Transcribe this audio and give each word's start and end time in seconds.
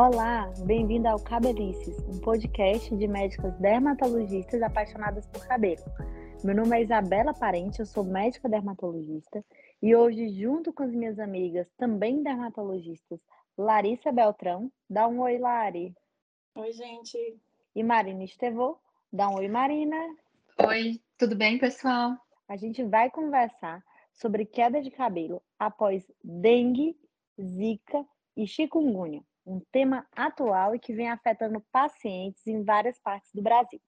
Olá, 0.00 0.48
bem-vindo 0.64 1.08
ao 1.08 1.18
Cabelices, 1.18 1.98
um 2.08 2.20
podcast 2.20 2.96
de 2.96 3.08
médicas 3.08 3.52
dermatologistas 3.58 4.62
apaixonadas 4.62 5.26
por 5.26 5.44
cabelo. 5.44 5.82
Meu 6.44 6.54
nome 6.54 6.78
é 6.78 6.82
Isabela 6.84 7.34
Parente, 7.34 7.80
eu 7.80 7.84
sou 7.84 8.04
médica 8.04 8.48
dermatologista 8.48 9.44
e 9.82 9.96
hoje, 9.96 10.28
junto 10.40 10.72
com 10.72 10.84
as 10.84 10.92
minhas 10.92 11.18
amigas, 11.18 11.66
também 11.76 12.22
dermatologistas, 12.22 13.18
Larissa 13.58 14.12
Beltrão, 14.12 14.70
dá 14.88 15.08
um 15.08 15.18
oi, 15.18 15.36
Lari. 15.36 15.92
Oi, 16.54 16.70
gente. 16.70 17.36
E 17.74 17.82
Marina 17.82 18.22
Estevô, 18.22 18.78
dá 19.12 19.28
um 19.28 19.38
oi, 19.38 19.48
Marina. 19.48 19.96
Oi, 20.64 21.00
tudo 21.18 21.34
bem, 21.34 21.58
pessoal? 21.58 22.16
A 22.46 22.56
gente 22.56 22.84
vai 22.84 23.10
conversar 23.10 23.82
sobre 24.12 24.46
queda 24.46 24.80
de 24.80 24.92
cabelo 24.92 25.42
após 25.58 26.08
dengue, 26.22 26.96
zika 27.36 28.06
e 28.36 28.46
chikungunya 28.46 29.24
um 29.48 29.60
tema 29.72 30.06
atual 30.14 30.74
e 30.74 30.78
que 30.78 30.92
vem 30.92 31.08
afetando 31.08 31.64
pacientes 31.72 32.46
em 32.46 32.62
várias 32.62 32.98
partes 32.98 33.32
do 33.32 33.42
Brasil. 33.42 33.80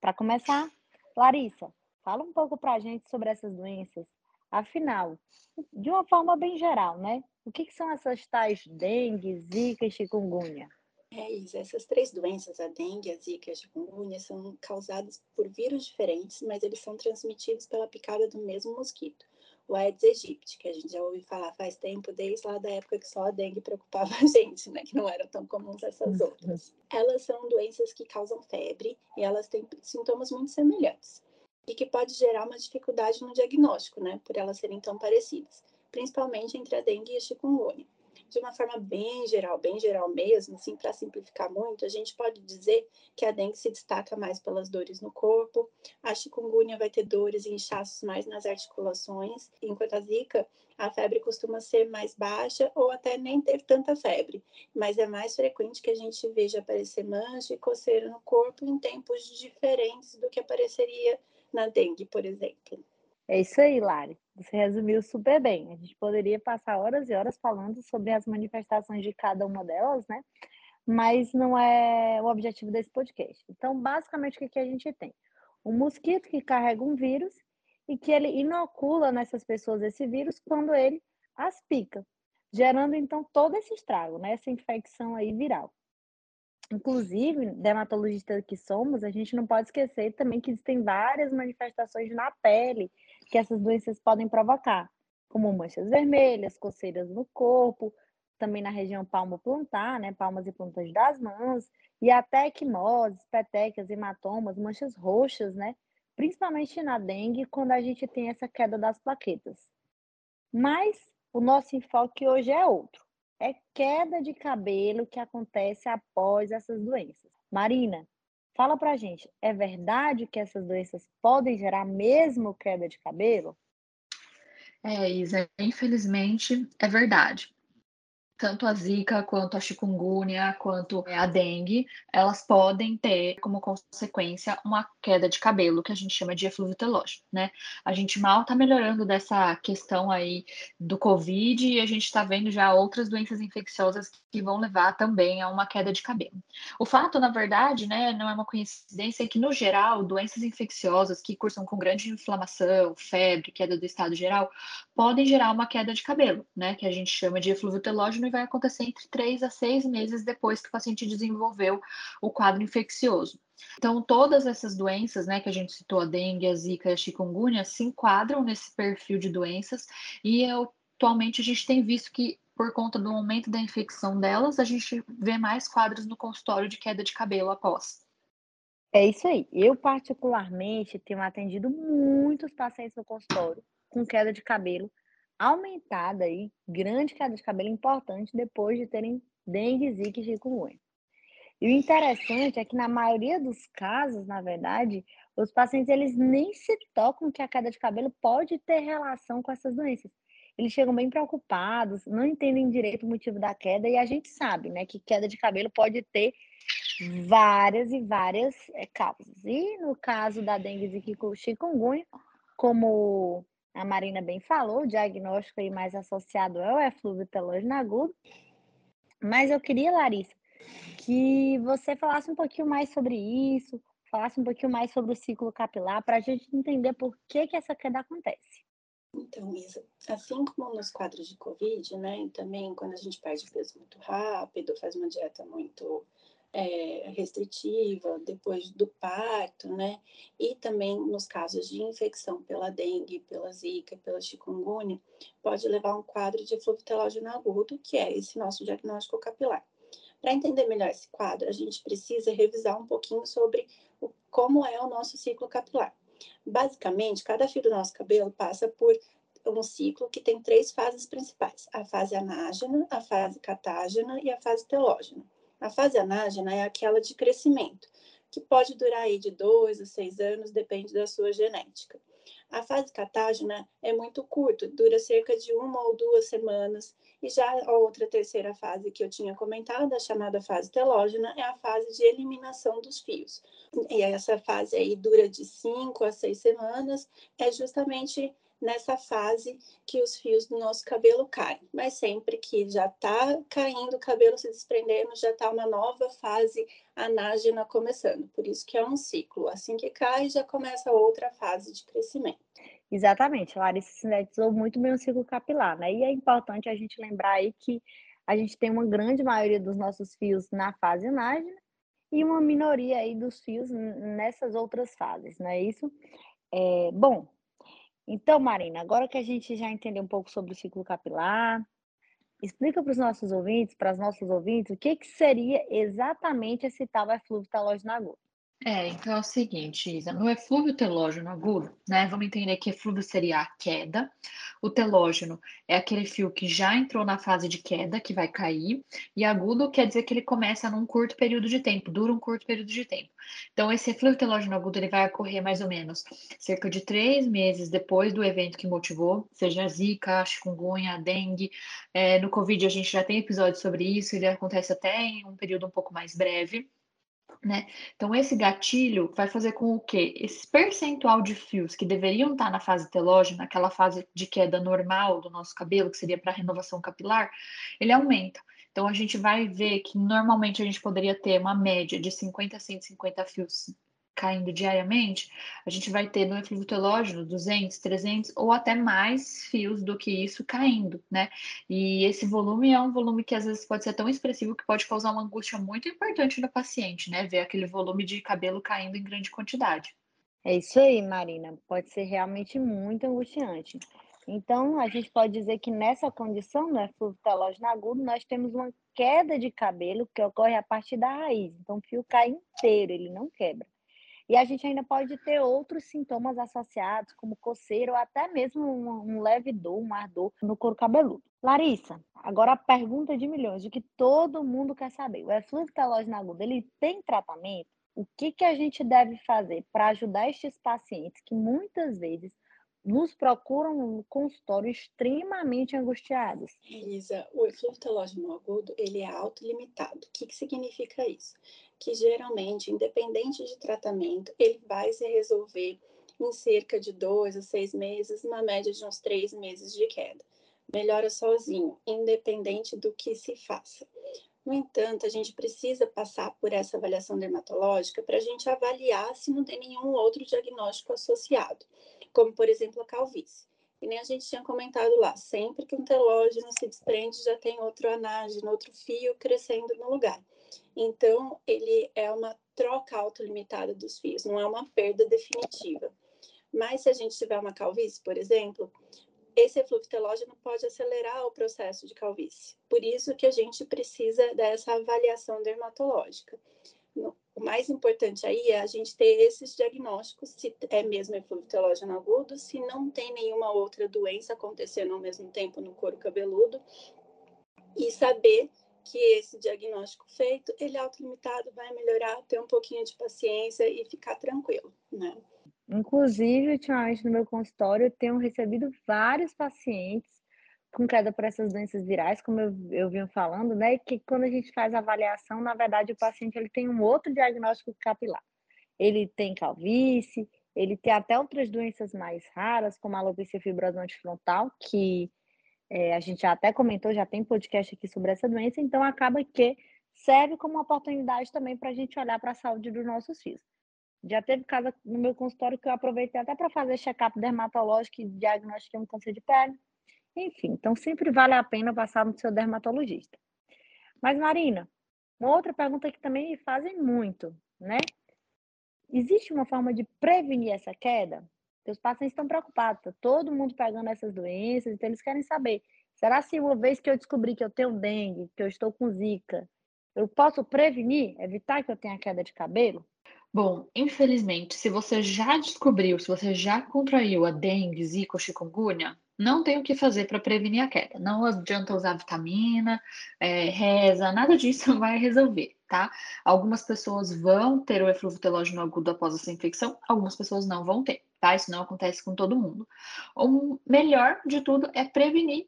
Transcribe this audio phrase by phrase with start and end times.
[0.00, 0.70] Para começar,
[1.16, 1.72] Larissa,
[2.04, 4.06] fala um pouco para a gente sobre essas doenças.
[4.50, 5.18] Afinal,
[5.72, 7.24] de uma forma bem geral, né?
[7.44, 10.68] O que, que são essas tais dengue, zika e chikungunya?
[11.10, 15.48] É isso, essas três doenças, a dengue, a zika e a chikungunya, são causadas por
[15.48, 19.26] vírus diferentes, mas eles são transmitidos pela picada do mesmo mosquito
[19.72, 22.98] o Aedes aegypti, que a gente já ouviu falar faz tempo, desde lá da época
[22.98, 24.82] que só a dengue preocupava a gente, né?
[24.82, 26.26] Que não eram tão comuns essas uhum.
[26.26, 26.74] outras.
[26.92, 31.22] Elas são doenças que causam febre e elas têm sintomas muito semelhantes
[31.66, 34.20] e que pode gerar uma dificuldade no diagnóstico, né?
[34.24, 37.86] Por elas serem tão parecidas, principalmente entre a dengue e a chikungunya
[38.32, 42.40] de uma forma bem geral, bem geral mesmo, assim, para simplificar muito, a gente pode
[42.40, 45.68] dizer que a dengue se destaca mais pelas dores no corpo,
[46.02, 50.46] a chikungunya vai ter dores e inchaços mais nas articulações, enquanto a zika,
[50.78, 54.42] a febre costuma ser mais baixa ou até nem ter tanta febre,
[54.74, 58.78] mas é mais frequente que a gente veja aparecer mancha e coceira no corpo em
[58.78, 61.20] tempos diferentes do que apareceria
[61.52, 62.82] na dengue, por exemplo.
[63.28, 64.18] É isso aí, Lari.
[64.36, 65.72] Você resumiu super bem.
[65.72, 70.06] A gente poderia passar horas e horas falando sobre as manifestações de cada uma delas,
[70.08, 70.22] né?
[70.86, 73.44] Mas não é o objetivo desse podcast.
[73.48, 75.14] Então, basicamente, o que a gente tem?
[75.64, 77.32] Um mosquito que carrega um vírus
[77.88, 81.02] e que ele inocula nessas pessoas esse vírus quando ele
[81.36, 82.04] as pica,
[82.52, 84.32] gerando então todo esse estrago, né?
[84.32, 85.72] Essa infecção aí viral.
[86.72, 92.30] Inclusive, dermatologistas que somos, a gente não pode esquecer também que existem várias manifestações na
[92.42, 92.90] pele
[93.32, 94.88] que essas doenças podem provocar,
[95.28, 97.92] como manchas vermelhas, coceiras no corpo,
[98.38, 101.68] também na região palmo-plantar, né, palmas e plantas das mãos,
[102.00, 105.74] e até equimoses, petecas, hematomas, manchas roxas, né,
[106.14, 109.58] principalmente na dengue, quando a gente tem essa queda das plaquetas.
[110.52, 110.96] Mas
[111.32, 113.02] o nosso enfoque hoje é outro
[113.42, 117.28] é queda de cabelo que acontece após essas doenças.
[117.50, 118.06] Marina,
[118.54, 123.56] fala pra gente, é verdade que essas doenças podem gerar mesmo queda de cabelo?
[124.84, 127.54] É, Isa, infelizmente é verdade
[128.42, 134.84] tanto a zika quanto a chikungunya, quanto a dengue, elas podem ter como consequência uma
[135.00, 137.52] queda de cabelo, que a gente chama de eflúvio telógeno, né?
[137.84, 140.44] A gente mal está melhorando dessa questão aí
[140.78, 145.40] do Covid e a gente está vendo já outras doenças infecciosas que vão levar também
[145.40, 146.42] a uma queda de cabelo.
[146.80, 151.22] O fato, na verdade, né, não é uma coincidência é que, no geral, doenças infecciosas
[151.22, 154.50] que cursam com grande inflamação, febre, queda do estado geral,
[154.96, 158.42] podem gerar uma queda de cabelo, né, que a gente chama de eflúvio telógeno vai
[158.42, 161.80] acontecer entre três a seis meses depois que o paciente desenvolveu
[162.20, 163.38] o quadro infeccioso.
[163.78, 166.96] Então, todas essas doenças, né, que a gente citou, a dengue, a zika e a
[166.96, 169.86] chikungunya, se enquadram nesse perfil de doenças
[170.24, 174.64] e atualmente a gente tem visto que por conta do aumento da infecção delas, a
[174.64, 178.04] gente vê mais quadros no consultório de queda de cabelo após.
[178.92, 179.48] É isso aí.
[179.50, 184.90] Eu, particularmente, tenho atendido muitos pacientes no consultório com queda de cabelo
[185.42, 190.78] aumentada aí, grande queda de cabelo importante depois de terem dengue, zika e chikungunya.
[191.60, 195.04] E o interessante é que na maioria dos casos, na verdade,
[195.36, 199.52] os pacientes eles nem se tocam que a queda de cabelo pode ter relação com
[199.52, 200.10] essas doenças.
[200.58, 204.70] Eles chegam bem preocupados, não entendem direito o motivo da queda e a gente sabe,
[204.70, 206.32] né, que queda de cabelo pode ter
[207.26, 209.44] várias e várias é, causas.
[209.44, 212.06] E no caso da dengue, zika e chikungunya,
[212.56, 218.14] como a Marina bem falou, o diagnóstico aí mais associado é o eflúvio telógeno agudo.
[219.20, 220.34] Mas eu queria, Larissa,
[220.98, 223.80] que você falasse um pouquinho mais sobre isso,
[224.10, 227.56] falasse um pouquinho mais sobre o ciclo capilar, para a gente entender por que, que
[227.56, 228.62] essa queda acontece.
[229.14, 233.78] Então, Isa, assim como nos quadros de Covid, né, também quando a gente perde peso
[233.78, 236.06] muito rápido, faz uma dieta muito
[236.52, 240.00] é, restritiva depois do parto, né?
[240.38, 245.00] E também nos casos de infecção pela dengue, pela zika, pela chikungunya,
[245.42, 249.64] pode levar a um quadro de eflúvio telógeno agudo, que é esse nosso diagnóstico capilar.
[250.20, 253.66] Para entender melhor esse quadro, a gente precisa revisar um pouquinho sobre
[254.00, 255.94] o, como é o nosso ciclo capilar.
[256.46, 258.96] Basicamente, cada fio do nosso cabelo passa por
[259.46, 264.40] um ciclo que tem três fases principais: a fase anágena, a fase catágena e a
[264.40, 265.24] fase telógena.
[265.62, 267.88] A fase anágena é aquela de crescimento,
[268.32, 272.00] que pode durar aí de dois a seis anos, depende da sua genética.
[272.50, 277.48] A fase catágena é muito curta, dura cerca de uma ou duas semanas, e já
[277.64, 281.96] a outra terceira fase que eu tinha comentado, a chamada fase telógena, é a fase
[281.96, 283.40] de eliminação dos fios.
[283.88, 287.08] E essa fase aí dura de cinco a seis semanas,
[287.38, 291.60] é justamente nessa fase que os fios do nosso cabelo caem.
[291.72, 296.66] Mas sempre que já está caindo, o cabelo se desprendendo, já está uma nova fase
[296.96, 298.28] anágena começando.
[298.28, 299.48] Por isso que é um ciclo.
[299.48, 302.38] Assim que cai, já começa outra fase de crescimento.
[302.90, 305.92] Exatamente, Larissa sintetizou muito bem o ciclo capilar, né?
[305.92, 307.82] E é importante a gente lembrar aí que
[308.26, 311.56] a gente tem uma grande maioria dos nossos fios na fase anágena
[312.12, 315.90] e uma minoria aí dos fios nessas outras fases, não é isso?
[316.52, 317.26] É, bom,
[318.12, 321.66] então, Marina, agora que a gente já entendeu um pouco sobre o ciclo capilar,
[322.42, 326.86] explica para os nossos ouvintes, para as nossas ouvintes, o que, que seria exatamente esse
[326.86, 328.18] tal eflúvio talógeno agudo.
[328.64, 333.02] É, então é o seguinte, Isa, no eflúvio telógeno agudo, né, vamos entender que eflúvio
[333.02, 334.08] seria a queda,
[334.60, 338.80] o telógeno é aquele fio que já entrou na fase de queda, que vai cair,
[339.16, 342.46] e agudo quer dizer que ele começa num curto período de tempo, dura um curto
[342.46, 343.10] período de tempo.
[343.52, 346.04] Então, esse eflúvio telógeno agudo, ele vai ocorrer mais ou menos
[346.38, 351.50] cerca de três meses depois do evento que motivou, seja zika, chikungunya, dengue,
[351.92, 355.34] é, no covid a gente já tem episódio sobre isso, ele acontece até em um
[355.36, 356.68] período um pouco mais breve,
[357.44, 357.66] né?
[357.94, 362.60] Então, esse gatilho vai fazer com que esse percentual de fios que deveriam estar na
[362.60, 367.30] fase telógena, aquela fase de queda normal do nosso cabelo, que seria para renovação capilar,
[367.80, 368.40] ele aumenta.
[368.70, 372.56] Então, a gente vai ver que normalmente a gente poderia ter uma média de 50
[372.56, 373.74] a 150 fios
[374.22, 375.32] caindo diariamente,
[375.66, 380.12] a gente vai ter no eflúvio telógeno 200, 300 ou até mais fios do que
[380.12, 381.28] isso caindo, né?
[381.68, 384.86] E esse volume é um volume que às vezes pode ser tão expressivo que pode
[384.86, 387.26] causar uma angústia muito importante no paciente, né?
[387.26, 389.92] Ver aquele volume de cabelo caindo em grande quantidade.
[390.44, 391.58] É isso aí, Marina.
[391.66, 393.80] Pode ser realmente muito angustiante.
[394.28, 399.36] Então, a gente pode dizer que nessa condição, no telógeno agudo, nós temos uma queda
[399.36, 401.52] de cabelo que ocorre a partir da raiz.
[401.60, 403.66] Então, o fio cai inteiro, ele não quebra.
[404.32, 409.16] E a gente ainda pode ter outros sintomas associados, como coceira ou até mesmo um,
[409.16, 411.22] um leve dor, um ardor no couro cabeludo.
[411.42, 415.22] Larissa, agora a pergunta de milhões, de que todo mundo quer saber.
[415.22, 417.68] O eflúvio telógeno agudo, ele tem tratamento?
[417.94, 422.32] O que, que a gente deve fazer para ajudar estes pacientes que muitas vezes
[422.84, 426.58] nos procuram no consultório extremamente angustiados.
[426.68, 430.00] Elisa, o eflúvio telógeno agudo, ele é autolimitado.
[430.04, 431.34] O que, que significa isso?
[431.82, 435.80] Que geralmente, independente de tratamento, ele vai se resolver
[436.20, 440.24] em cerca de dois a seis meses, uma média de uns três meses de queda.
[440.72, 443.86] Melhora sozinho, independente do que se faça.
[444.46, 449.32] No entanto, a gente precisa passar por essa avaliação dermatológica para a gente avaliar se
[449.32, 451.66] não tem nenhum outro diagnóstico associado
[452.12, 453.46] como por exemplo a calvície.
[453.80, 457.60] E nem a gente tinha comentado lá, sempre que um telógeno se desprende, já tem
[457.60, 460.22] outro anágeno, outro fio crescendo no lugar.
[460.76, 465.92] Então, ele é uma troca autolimitada dos fios, não é uma perda definitiva.
[466.52, 468.70] Mas se a gente tiver uma calvície, por exemplo,
[469.34, 472.54] esse eflúvio telógeno pode acelerar o processo de calvície.
[472.68, 476.38] Por isso que a gente precisa dessa avaliação dermatológica
[477.34, 481.94] o mais importante aí é a gente ter esses diagnósticos, se é mesmo eflúvio telógeno
[481.94, 486.60] agudo, se não tem nenhuma outra doença acontecendo ao mesmo tempo no couro cabeludo,
[487.76, 488.50] e saber
[488.84, 493.84] que esse diagnóstico feito, ele é autolimitado, vai melhorar, ter um pouquinho de paciência e
[493.84, 495.16] ficar tranquilo, né?
[495.68, 500.10] Inclusive, ultimamente no meu consultório, eu tenho recebido vários pacientes
[500.72, 503.78] com queda por essas doenças virais, como eu, eu vinha falando, né?
[503.78, 507.12] Que quando a gente faz a avaliação, na verdade, o paciente ele tem um outro
[507.12, 508.22] diagnóstico capilar.
[508.78, 514.50] Ele tem calvície, ele tem até outras doenças mais raras, como a alopecia fibrosante frontal,
[514.60, 515.10] que
[515.74, 519.24] é, a gente já até comentou, já tem podcast aqui sobre essa doença, então acaba
[519.24, 519.56] que
[519.94, 523.40] serve como uma oportunidade também para a gente olhar para a saúde dos nossos filhos.
[524.04, 528.04] Já teve caso no meu consultório que eu aproveitei até para fazer check-up dermatológico e
[528.06, 529.58] diagnostiquei um câncer de pele.
[530.14, 533.18] Enfim, então sempre vale a pena passar no seu dermatologista.
[534.02, 534.68] Mas, Marina,
[535.18, 537.78] uma outra pergunta que também me fazem muito, né?
[538.90, 541.26] Existe uma forma de prevenir essa queda?
[541.66, 545.62] Os pacientes estão preocupados, tá todo mundo pegando essas doenças, então eles querem saber:
[545.94, 548.90] será se uma vez que eu descobrir que eu tenho dengue, que eu estou com
[548.90, 549.48] zika,
[549.94, 552.84] eu posso prevenir, evitar que eu tenha queda de cabelo?
[553.32, 558.98] Bom, infelizmente, se você já descobriu, se você já contraiu a dengue, zika ou chikungunya,
[559.18, 560.98] não tem o que fazer para prevenir a queda.
[560.98, 562.80] Não adianta usar vitamina,
[563.20, 565.56] é, reza, nada disso vai resolver.
[565.72, 565.90] Tá?
[566.22, 570.84] Algumas pessoas vão ter o eflúvio telógeno agudo após essa infecção, algumas pessoas não vão
[570.84, 571.34] ter, tá?
[571.34, 572.68] Isso não acontece com todo mundo.
[573.16, 575.46] O melhor de tudo é prevenir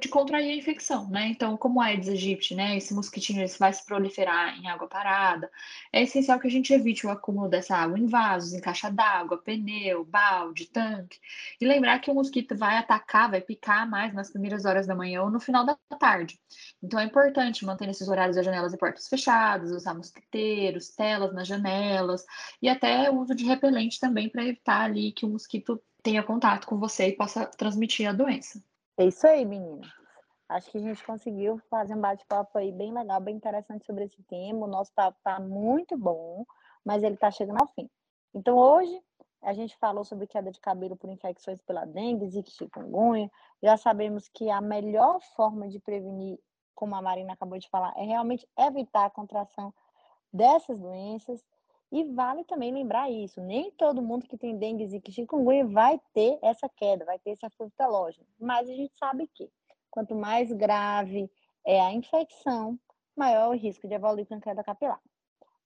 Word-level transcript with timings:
de 0.00 0.08
contrair 0.08 0.50
a 0.50 0.56
infecção, 0.56 1.08
né? 1.08 1.28
Então, 1.28 1.56
como 1.56 1.80
a 1.80 1.86
Aedes 1.86 2.08
aegypti, 2.08 2.54
né? 2.56 2.76
Esse 2.76 2.92
mosquitinho 2.92 3.42
esse 3.42 3.58
vai 3.58 3.72
se 3.72 3.84
proliferar 3.86 4.58
em 4.58 4.68
água 4.68 4.88
parada. 4.88 5.48
É 5.92 6.02
essencial 6.02 6.40
que 6.40 6.48
a 6.48 6.50
gente 6.50 6.72
evite 6.72 7.06
o 7.06 7.10
acúmulo 7.10 7.48
dessa 7.48 7.76
água 7.76 7.98
em 7.98 8.06
vasos, 8.06 8.52
em 8.52 8.60
caixa 8.60 8.90
d'água, 8.90 9.38
pneu, 9.38 10.04
balde, 10.04 10.66
tanque. 10.66 11.20
E 11.60 11.66
lembrar 11.66 12.00
que 12.00 12.10
o 12.10 12.14
mosquito 12.14 12.56
vai 12.56 12.76
atacar, 12.78 13.30
vai 13.30 13.40
picar 13.40 13.88
mais 13.88 14.12
nas 14.12 14.30
primeiras 14.30 14.64
horas 14.64 14.86
da 14.88 14.94
manhã 14.94 15.22
ou 15.22 15.30
no 15.30 15.38
final 15.38 15.64
da 15.64 15.76
tarde. 15.98 16.40
Então, 16.82 16.98
é 16.98 17.04
importante 17.04 17.64
manter 17.64 17.86
nesses 17.86 18.08
horários 18.08 18.36
as 18.36 18.44
janelas 18.44 18.72
e 18.72 18.78
portas 18.78 19.08
fechadas, 19.08 19.70
usar 19.70 19.94
mosquiteiros, 19.94 20.88
telas 20.90 21.32
nas 21.32 21.46
janelas 21.46 22.24
e 22.60 22.68
até 22.68 23.08
o 23.10 23.20
uso 23.20 23.34
de 23.34 23.44
repelente 23.44 24.00
também 24.00 24.28
para 24.28 24.44
evitar 24.44 24.82
ali 24.82 25.12
que 25.12 25.24
o 25.24 25.28
mosquito 25.28 25.80
tenha 26.02 26.22
contato 26.22 26.66
com 26.66 26.78
você 26.78 27.08
e 27.08 27.16
possa 27.16 27.46
transmitir 27.46 28.08
a 28.08 28.12
doença. 28.12 28.62
É 28.98 29.04
isso 29.04 29.24
aí, 29.28 29.44
meninas. 29.44 29.86
Acho 30.48 30.72
que 30.72 30.78
a 30.78 30.80
gente 30.80 31.06
conseguiu 31.06 31.56
fazer 31.70 31.94
um 31.94 32.00
bate-papo 32.00 32.58
aí 32.58 32.72
bem 32.72 32.92
legal, 32.92 33.20
bem 33.20 33.36
interessante 33.36 33.86
sobre 33.86 34.04
esse 34.04 34.20
tema. 34.24 34.66
O 34.66 34.68
nosso 34.68 34.92
papo 34.92 35.16
tá 35.22 35.38
muito 35.38 35.96
bom, 35.96 36.44
mas 36.84 37.04
ele 37.04 37.16
tá 37.16 37.30
chegando 37.30 37.60
ao 37.60 37.68
fim. 37.68 37.88
Então, 38.34 38.58
hoje, 38.58 39.00
a 39.40 39.52
gente 39.52 39.76
falou 39.76 40.04
sobre 40.04 40.26
queda 40.26 40.50
de 40.50 40.58
cabelo 40.58 40.96
por 40.96 41.08
infecções 41.10 41.62
pela 41.62 41.84
dengue, 41.84 42.26
zika 42.28 42.48
e 42.48 42.52
chikungunya. 42.52 43.30
Já 43.62 43.76
sabemos 43.76 44.28
que 44.28 44.50
a 44.50 44.60
melhor 44.60 45.20
forma 45.36 45.68
de 45.68 45.78
prevenir, 45.78 46.36
como 46.74 46.96
a 46.96 47.00
Marina 47.00 47.34
acabou 47.34 47.56
de 47.56 47.68
falar, 47.68 47.94
é 47.96 48.02
realmente 48.02 48.48
evitar 48.58 49.04
a 49.04 49.10
contração 49.10 49.72
dessas 50.32 50.76
doenças. 50.76 51.40
E 51.90 52.04
vale 52.04 52.44
também 52.44 52.70
lembrar 52.72 53.10
isso, 53.10 53.40
nem 53.40 53.70
todo 53.70 54.02
mundo 54.02 54.26
que 54.26 54.36
tem 54.36 54.58
dengue, 54.58 54.84
e 54.84 55.12
chikungunya 55.12 55.66
vai 55.66 55.98
ter 56.12 56.38
essa 56.42 56.68
queda, 56.68 57.06
vai 57.06 57.18
ter 57.18 57.30
esse 57.30 57.46
afluto 57.46 57.72
telógeno. 57.76 58.26
Mas 58.38 58.68
a 58.68 58.74
gente 58.74 58.92
sabe 58.98 59.26
que 59.34 59.50
quanto 59.90 60.14
mais 60.14 60.52
grave 60.52 61.30
é 61.66 61.80
a 61.80 61.90
infecção, 61.92 62.78
maior 63.16 63.48
o 63.48 63.56
risco 63.56 63.88
de 63.88 63.94
evoluir 63.94 64.26
com 64.26 64.38
queda 64.38 64.62
capilar. 64.62 65.00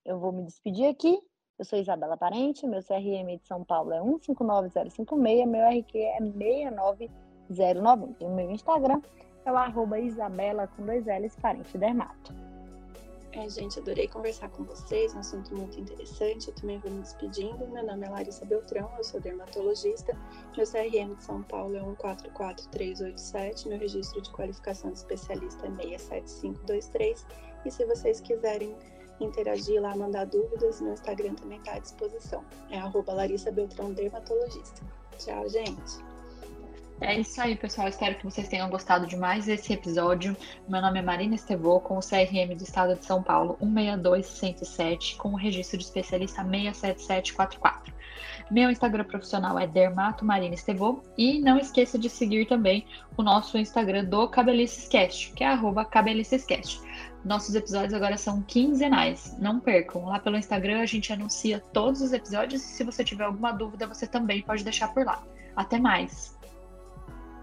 Eu 0.04 0.20
vou 0.20 0.32
me 0.32 0.44
despedir 0.44 0.86
aqui. 0.86 1.20
Eu 1.58 1.64
sou 1.64 1.76
Isabela 1.78 2.16
Parente, 2.16 2.66
meu 2.66 2.82
CRM 2.82 3.36
de 3.36 3.46
São 3.46 3.62
Paulo 3.64 3.92
é 3.92 4.00
159056, 4.00 5.46
meu 5.46 5.68
RQ 5.68 5.98
é 5.98 6.18
69090. 6.20 8.24
E 8.24 8.26
o 8.26 8.30
meu 8.30 8.50
Instagram 8.50 9.02
é 9.44 9.52
o 9.52 9.56
arroba 9.56 10.00
Isabela 10.00 10.66
com 10.68 10.86
dois 10.86 11.04
L's, 11.06 11.36
parente 11.36 11.76
dermato. 11.76 12.32
É, 13.34 13.48
gente, 13.48 13.78
adorei 13.78 14.06
conversar 14.08 14.50
com 14.50 14.62
vocês, 14.62 15.14
um 15.14 15.20
assunto 15.20 15.56
muito 15.56 15.80
interessante. 15.80 16.48
Eu 16.48 16.54
também 16.54 16.78
vou 16.78 16.90
me 16.90 17.00
despedindo. 17.00 17.66
Meu 17.68 17.84
nome 17.84 18.06
é 18.06 18.10
Larissa 18.10 18.44
Beltrão, 18.44 18.90
eu 18.98 19.04
sou 19.04 19.20
dermatologista. 19.20 20.14
Meu 20.54 20.66
CRM 20.66 21.14
de 21.14 21.24
São 21.24 21.42
Paulo 21.44 21.74
é 21.74 21.80
144387. 21.80 23.68
Meu 23.68 23.78
registro 23.78 24.20
de 24.20 24.30
qualificação 24.32 24.90
de 24.92 24.98
especialista 24.98 25.66
é 25.66 25.70
67523. 25.70 27.26
E 27.64 27.70
se 27.70 27.84
vocês 27.86 28.20
quiserem 28.20 28.76
interagir 29.18 29.80
lá, 29.80 29.96
mandar 29.96 30.26
dúvidas, 30.26 30.82
meu 30.82 30.92
Instagram 30.92 31.34
também 31.34 31.58
está 31.58 31.74
à 31.74 31.78
disposição. 31.78 32.44
É 32.70 32.78
arroba 32.78 33.14
Larissa 33.14 33.50
Beltrão 33.50 33.94
Dermatologista. 33.94 34.82
Tchau, 35.16 35.48
gente! 35.48 36.11
É 37.02 37.18
isso 37.18 37.40
aí, 37.40 37.56
pessoal. 37.56 37.88
Espero 37.88 38.14
que 38.14 38.24
vocês 38.24 38.46
tenham 38.46 38.70
gostado 38.70 39.08
de 39.08 39.16
mais 39.16 39.48
esse 39.48 39.72
episódio. 39.72 40.36
Meu 40.68 40.80
nome 40.80 41.00
é 41.00 41.02
Marina 41.02 41.34
Estevô, 41.34 41.80
com 41.80 41.98
o 41.98 42.00
CRM 42.00 42.54
do 42.56 42.62
Estado 42.62 42.94
de 42.94 43.04
São 43.04 43.20
Paulo 43.20 43.58
162107, 43.60 45.16
com 45.16 45.30
o 45.30 45.36
registro 45.36 45.78
de 45.78 45.84
especialista 45.84 46.44
67744. 46.44 47.92
Meu 48.52 48.70
Instagram 48.70 49.02
profissional 49.02 49.58
é 49.58 49.66
Dermato 49.66 50.24
Marina 50.24 50.54
Estevô. 50.54 51.02
E 51.18 51.40
não 51.40 51.58
esqueça 51.58 51.98
de 51.98 52.08
seguir 52.08 52.46
também 52.46 52.86
o 53.16 53.22
nosso 53.22 53.58
Instagram 53.58 54.04
do 54.04 54.28
Cabelicescast, 54.28 55.32
que 55.32 55.42
é 55.42 55.58
Cabelicescast. 55.90 56.80
Nossos 57.24 57.56
episódios 57.56 57.94
agora 57.94 58.16
são 58.16 58.42
quinzenais. 58.42 59.36
Não 59.40 59.58
percam. 59.58 60.04
Lá 60.04 60.20
pelo 60.20 60.36
Instagram 60.36 60.80
a 60.80 60.86
gente 60.86 61.12
anuncia 61.12 61.58
todos 61.72 62.00
os 62.00 62.12
episódios 62.12 62.62
e 62.62 62.68
se 62.68 62.84
você 62.84 63.02
tiver 63.02 63.24
alguma 63.24 63.50
dúvida, 63.50 63.88
você 63.88 64.06
também 64.06 64.40
pode 64.42 64.62
deixar 64.62 64.94
por 64.94 65.04
lá. 65.04 65.20
Até 65.56 65.80
mais! 65.80 66.31